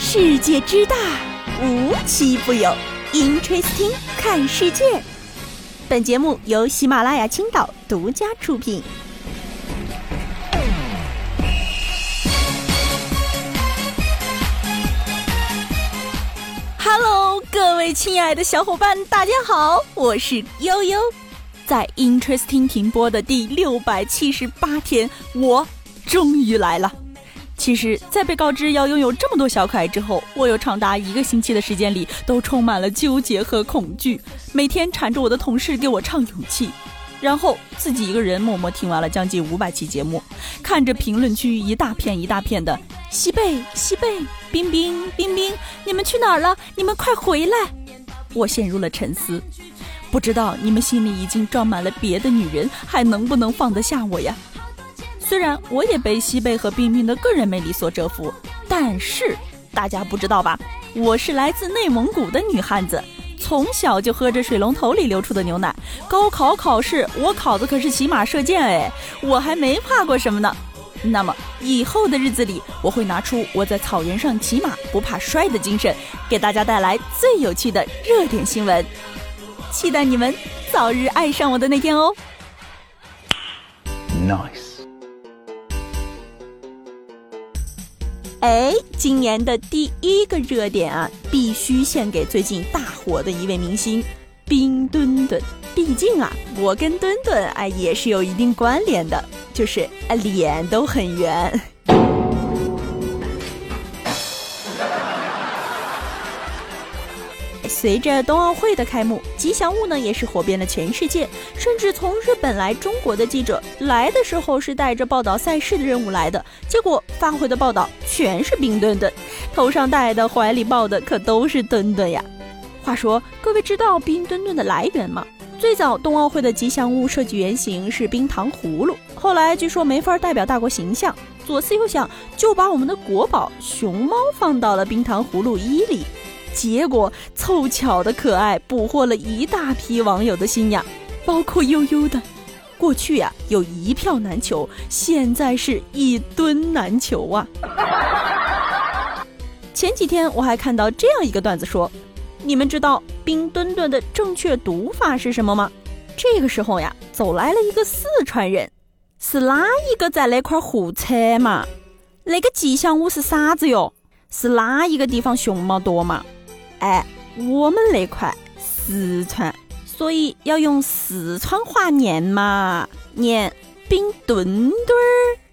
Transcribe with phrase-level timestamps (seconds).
[0.00, 0.94] 世界之大，
[1.60, 2.72] 无奇不有。
[3.12, 4.84] Interesting，看世界。
[5.88, 8.80] 本节目由喜马拉雅青岛独家出品。
[16.78, 21.00] Hello，各位亲爱的小伙伴，大家好，我是悠悠。
[21.66, 25.66] 在 Interesting 停播的第六百七十八天，我
[26.06, 26.92] 终于来了。
[27.58, 34.18] 其实，在被告知要拥有这么多小可爱之后，我有长达一个星期的时间里都充满了纠结和恐惧，
[34.52, 36.70] 每天缠着我的同事给我唱勇气，
[37.20, 40.22] 然后自己一个人默默听完了将近五百期节目，
[40.62, 42.78] 看着评论区一大片一大片的
[43.10, 44.20] 西贝西贝
[44.52, 45.52] 冰冰冰冰，
[45.84, 46.56] 你们去哪儿了？
[46.76, 47.56] 你们快回来！
[48.34, 49.42] 我陷入了沉思，
[50.12, 54.34] 不知道你们心里已经装满了别的女人，还能不能放得下我呀？
[55.28, 58.32] 虽然我也被西贝和冰冰的个人魅力所折服，
[58.66, 59.36] 但是
[59.74, 60.58] 大家不知道吧？
[60.94, 63.04] 我是来自内蒙古的女汉子，
[63.38, 65.74] 从小就喝着水龙头里流出的牛奶。
[66.08, 70.56] 高考考试我考的可是骑马射箭，哎，我还没怕过什么呢。
[71.02, 75.94] 那么以后的日子里，我会拿出我在草原上骑马不怕摔的精神，
[76.30, 78.82] 给大家带来最有趣的热点新闻。
[79.70, 80.34] 期待你们
[80.72, 82.14] 早日爱上我的那天哦。
[84.26, 84.67] Nice。
[88.40, 94.02] 哎，今年的第一个热点啊，必须献给最近大火的一位明星
[94.44, 95.42] 冰墩墩。
[95.74, 99.88] 毕竟啊，我跟墩墩哎也是有一定关联的，就是
[100.22, 101.60] 脸都很圆。
[107.80, 119.12] 随着冬奥会的开幕，吉祥物呢也是火遍了全世界，甚至从日本来中国的记者来的时候是带着报道赛事的任务来的，结果发回的报道全是冰墩墩，
[119.54, 122.20] 头上戴的、怀里抱的可都是墩墩呀。
[122.82, 125.24] 话说，各位知道冰墩墩的来源吗？
[125.56, 131.14] 最早冬奥会的吉祥物设计原型是冰糖葫芦，后来据说没法代表大国形象，
[131.46, 136.02] 左思右想就把我们的国宝熊猫放到了冰糖葫芦一里。
[136.58, 140.84] 结果凑巧的可爱捕获了一大批网友的心呀，
[141.24, 142.20] 包括悠悠的。
[142.76, 147.46] 过去呀有一票难求，现在是一吨难求啊。
[149.72, 151.88] 前几天我还看到这样一个段子说，
[152.42, 155.70] 你们知道冰墩墩的正确读法是什么吗？
[156.16, 158.68] 这个时候呀，走来了一个四川人，
[159.20, 161.64] 是哪一个在那块胡扯嘛？
[162.24, 163.92] 那个吉祥物是啥子哟？
[164.28, 166.24] 是哪一个地方熊猫多嘛？
[166.80, 167.04] 哎，
[167.36, 173.52] 我们那块四川，所以要用四川话念嘛，念
[173.88, 174.44] 冰墩
[174.86, 174.98] 墩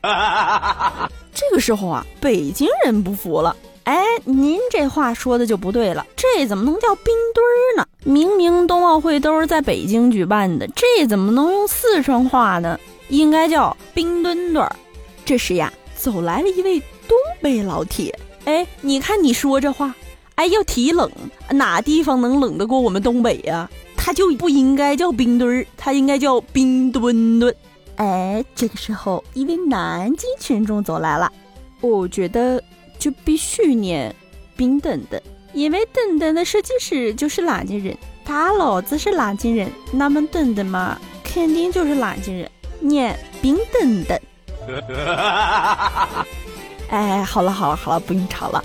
[0.03, 1.09] 儿。
[1.34, 7.88] 这个时候啊，北京人不服了，哎，您这话说的就不对了，这怎么能叫冰墩儿呢？
[8.03, 12.80] 明明冬奥会都是在北京举办的，这怎么能用四川话呢？
[13.09, 14.75] 应该叫冰墩墩儿。
[15.25, 19.94] 这时呀，走来了一位东北老铁，哎，你看你说这话。
[20.35, 21.09] 哎，要提冷，
[21.50, 23.69] 哪地方能冷得过我们东北呀？
[23.96, 27.56] 它就不应该叫冰墩儿，它应该叫冰墩墩。
[27.96, 31.31] 哎，这个时候一位南京群众走来了，
[31.81, 32.62] 我觉得
[33.00, 34.13] 就必须念
[34.57, 35.22] 冰墩墩，
[35.53, 42.51] 因为墩墩的设计师就是南京人，他老子是南京人，那么墩墩嘛，肯定就是南京人，
[42.81, 44.22] 念冰墩墩。
[46.90, 48.63] 哎，好了好了好了，不用吵了。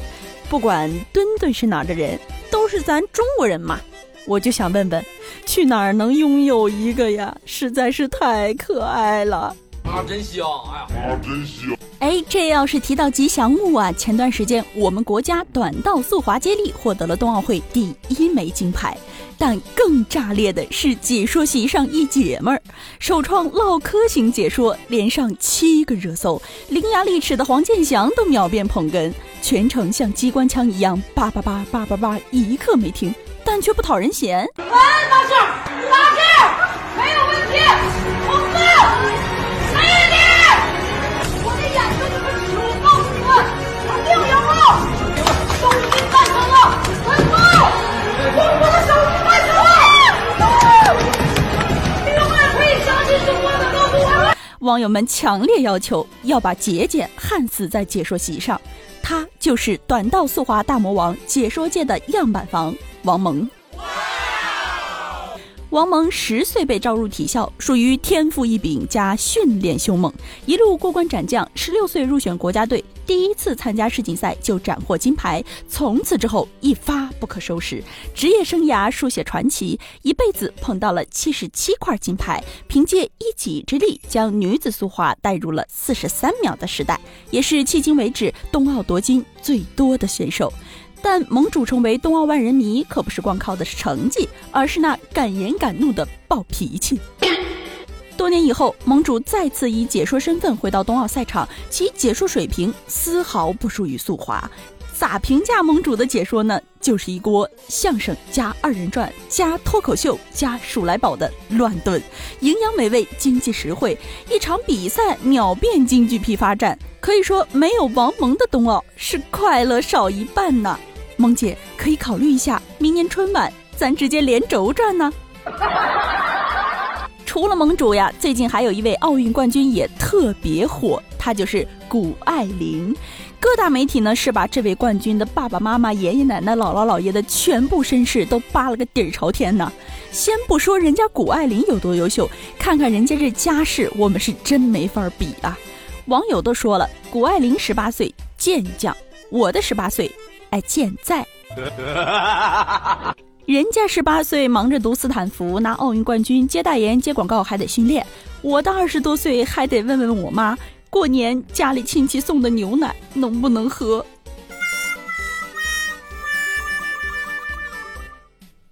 [0.50, 2.18] 不管墩墩是哪儿的人，
[2.50, 3.78] 都是咱中国人嘛。
[4.26, 5.04] 我就想问问，
[5.46, 7.32] 去哪儿能拥有一个呀？
[7.46, 10.44] 实在是太可爱了，啊，真香！
[10.90, 11.78] 哎呀，啊，真香！
[12.00, 18.96] 哎，这要是提到吉祥物啊，前段时间我们国家短道速滑接力获得了冬奥会第一枚金牌。
[19.40, 22.60] 但更炸裂的是解说席上一姐们儿，
[22.98, 34.46] 首创唠嗑型解说，连上七个热搜，伶牙俐齿的黄健翔都秒变捧哏，全程像机关枪一样叭叭叭叭叭叭，一刻没停，但却不讨人嫌。
[34.58, 34.72] 喂，老
[35.26, 35.32] 师，
[35.88, 36.20] 老师，
[36.98, 37.58] 没有问题，
[38.28, 39.09] 我们。
[54.60, 58.60] 网友们强烈要求要把节俭焊死在解说席上，
[59.02, 62.74] 他就是短道速滑大魔王，解说界的样板房
[63.04, 63.48] 王蒙。
[65.70, 70.12] 王蒙十岁被招入体校，属于天赋异禀加训练凶猛，
[70.44, 71.48] 一路过关斩将。
[71.54, 77.82] 十六岁入选国家队，第一次参加世锦赛就斩获金牌，从此之后一发不可收拾，
[78.14, 87.00] 职业生涯书写传奇，一辈子碰到了七十七块金牌，凭借一己之力将女子速滑带入了四十三秒的时代，
[87.32, 90.52] 也是迄今为止冬奥夺金最多的选手。
[91.02, 97.00] 但盟主成为冬奥万人迷，可不是光靠的是成绩，而是那敢言敢怒的暴脾气。
[98.20, 104.46] 多年以后，盟主再次以解说身份回到冬奥赛场，其解说水平丝毫不输于速滑。
[104.92, 106.60] 咋评价盟主的解说呢？
[106.82, 111.98] 就是一锅相声加二人转加脱口秀加数来宝的乱炖，
[112.40, 113.96] 营养美味，经济实惠，
[114.30, 116.78] 一场比赛秒变京剧批发战。
[117.00, 120.78] 可以说，没有王蒙的冬奥是快乐少一半呢。
[121.16, 125.10] 萌姐可以考虑一下，明年春晚咱直接连轴转呢。
[127.30, 132.92] 除了盟主呀，最近还有一位奥运冠军也特别火，他就是谷爱凌。
[133.38, 139.72] 各大媒体呢是把这位冠军的爸爸妈妈、爷爷奶奶、姥姥姥爷的全部身世都扒了个底儿朝天呢。
[140.10, 142.28] 先不说人家谷爱凌有多优秀，
[142.58, 145.56] 看看人家这家世，我们是真没法比啊。
[146.06, 148.92] 网友都说了，谷爱凌十八岁健将，
[149.30, 150.10] 我的十八岁。
[150.50, 151.24] 哎，健在，
[153.46, 158.06] 人家十八岁忙着读斯坦福，拿奥运冠军，接代言、接广告还得训练。
[158.42, 160.56] 我到二十多岁还得问问我妈，
[160.88, 164.04] 过年家里亲戚送的牛奶能不能喝。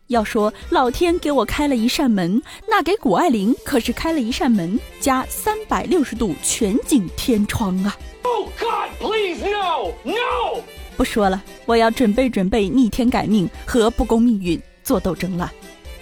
[0.06, 10.62] 要说老天给我开了一扇门，那给谷爱凌可是开了一扇门加三百六十度全景天窗啊！Oh God, please no, no.
[10.98, 15.50] 不说了，我要准备准备逆天改命和不公命运做斗争了。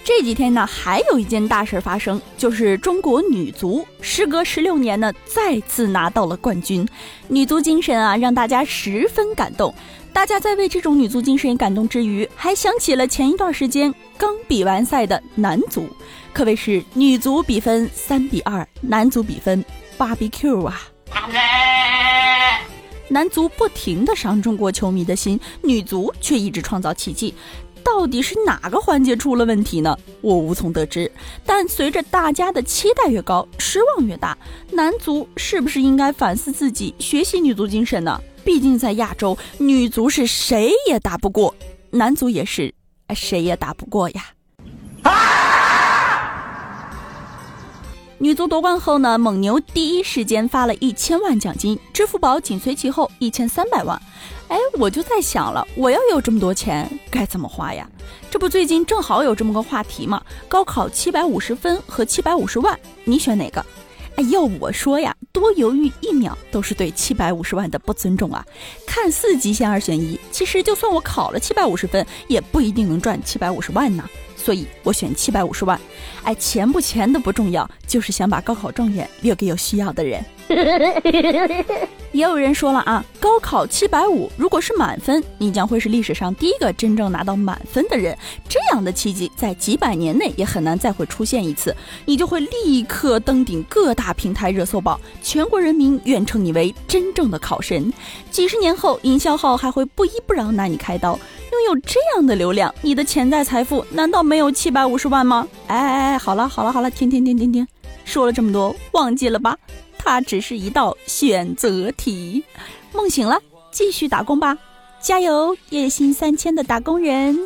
[0.03, 6.87] 这几天呢，还有一件大事发生，就是中国女足时隔十六年呢，再次拿到了冠军。
[7.27, 9.71] 女足精神啊，让大家十分感动。
[10.11, 15.87] 大家在为这种女足精神感动之余，还想起了前一段时间刚比完赛的男足，
[16.33, 19.63] 可谓是女足比分三比二，男足比分
[19.95, 20.81] 八比 Q 啊。
[23.09, 27.33] 男足不停地伤中国球迷的心，女足却一直创造奇迹。
[27.83, 29.97] 到底是哪个环节出了问题呢？
[30.19, 31.09] 我无从得知。
[31.45, 34.37] 但随着大家的期待越高，失望越大，
[34.71, 38.21] 男足是不是应该反思自己，学习女足精神呢？
[38.43, 41.55] 毕竟在亚洲，女足是谁也打不过，
[41.91, 42.73] 男足也是，
[43.15, 44.36] 谁也打不过呀。
[48.19, 54.01] 女足夺冠后呢，蒙牛第一时间发了一千万奖金，支付宝紧随其后一千三百万。
[54.47, 57.87] 哎，我就在想了，我要有这么多钱该怎么花呀？
[58.31, 60.19] 这不最近正好有这么个话题吗？
[60.49, 63.63] 高考七百五十分和七百五十万，你选哪个？
[64.15, 68.43] 哎，要我说呀，多犹豫一秒都是对七百五十万的不尊重啊！
[68.87, 74.03] 看似极限二选一，其实就算我考了七百五十分，也不一定能赚七百五十万呢。
[74.37, 75.77] 所以我选七百五十万，
[76.23, 80.23] 哎，钱不钱的不重要，就是想把高考状元留给有需要的人。
[82.13, 88.17] 也有人说了啊，高考七百五，如果是满分，你将会是历史上第一个真正拿到满分的人。
[88.47, 91.75] 这样的奇迹在几百年内也很难再会出现一次，
[92.05, 97.91] 你就会立刻登顶各大平台热搜榜，全国人民愿称你为真正的考神。
[98.31, 101.19] 几十年后，营销号还会不依不饶拿你开刀。
[101.67, 105.45] 有这样的流量，你的潜在财富难道没有七百五十万吗？
[105.67, 107.67] 哎哎哎，好了好了好了，停停停停停，
[108.05, 109.57] 说了这么多，忘记了吧？
[109.97, 112.41] 它只是一道选择题。
[112.93, 114.57] 梦醒了，继续打工吧，
[115.01, 117.37] 加油，月薪三千的打工人。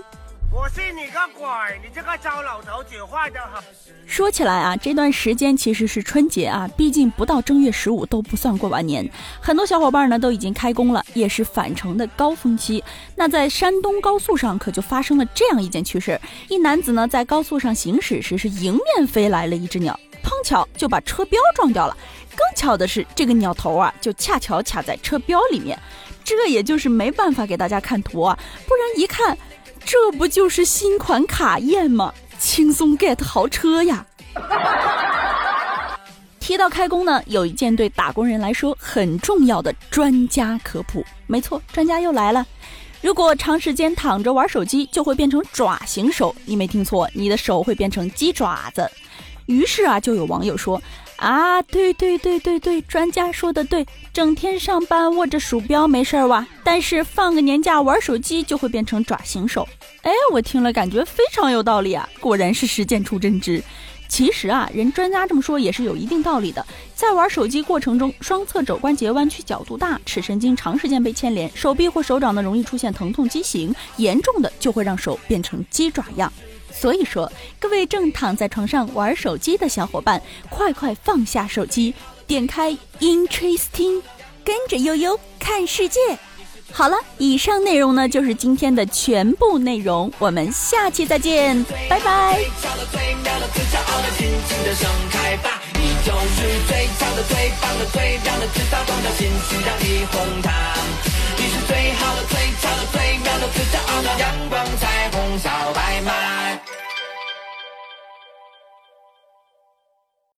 [0.54, 1.48] 我信你个鬼！
[1.82, 3.64] 你这个糟老头子坏的很。
[4.06, 9.10] 说起来啊，这段时间其实是春节啊，毕竟不到正月十五都不算过完年。
[9.40, 12.84] 很多小伙伴呢都已经开工了，也是返程的高峰期。
[13.16, 21.96] 那在山东高速上可就发生了这样一件趣事：一男子呢在高速上行驶时，是迎面飞来了一只鸟，碰巧就把车标撞掉了。
[22.36, 25.80] 更巧的是，这个鸟头啊就恰巧卡在车标里面。
[26.24, 29.38] 这也就是没办法给大家看图啊，不然一看。
[29.86, 32.14] 这不就是新款卡宴吗？
[32.40, 34.06] 轻松 get 豪车呀！
[36.40, 41.06] 提到开工呢，有一件对打工人来说很重要的专家科普。
[41.28, 42.46] 没错，专家又来了。
[43.02, 46.36] 如果长时间躺着玩手机，就会变成爪形手。
[46.46, 48.90] 你没听错，你的手会变成鸡爪子。
[49.46, 50.82] 于是啊，就有网友说。
[51.22, 59.68] 啊，对对对对对，专家说的对，整天上班握着鼠标没事儿哇，但是放个年假玩手机就会变成爪形手。
[60.02, 63.64] 哎，我听了感觉非常有道理啊，果然是实践出真知。
[64.08, 66.66] 其实啊，人专家这么说也是有一定道理的。
[66.96, 76.34] 在玩手机过程中，双侧肘关节弯曲角度大，尺神经长时间被牵连，手臂或手掌呢容易出现疼痛畸形，严重的就会让手变成鸡爪样。
[76.72, 81.94] 所以说，各位正躺在床上玩手机的小伙伴，快快放下手机，
[82.26, 84.02] 点开 Interesting，
[84.44, 86.00] 跟着悠悠看世界。
[86.72, 92.40] 好了，以上内容呢就是今天的全部内容，我们下期再见，拜拜。
[96.04, 97.22] 就是最最棒的、
[97.62, 101.21] 棒的、最让人知道，光的心情让你哄抬。
[101.42, 106.71] 你是最好的，最俏的，最妙的，最骄傲的阳光彩虹小白马。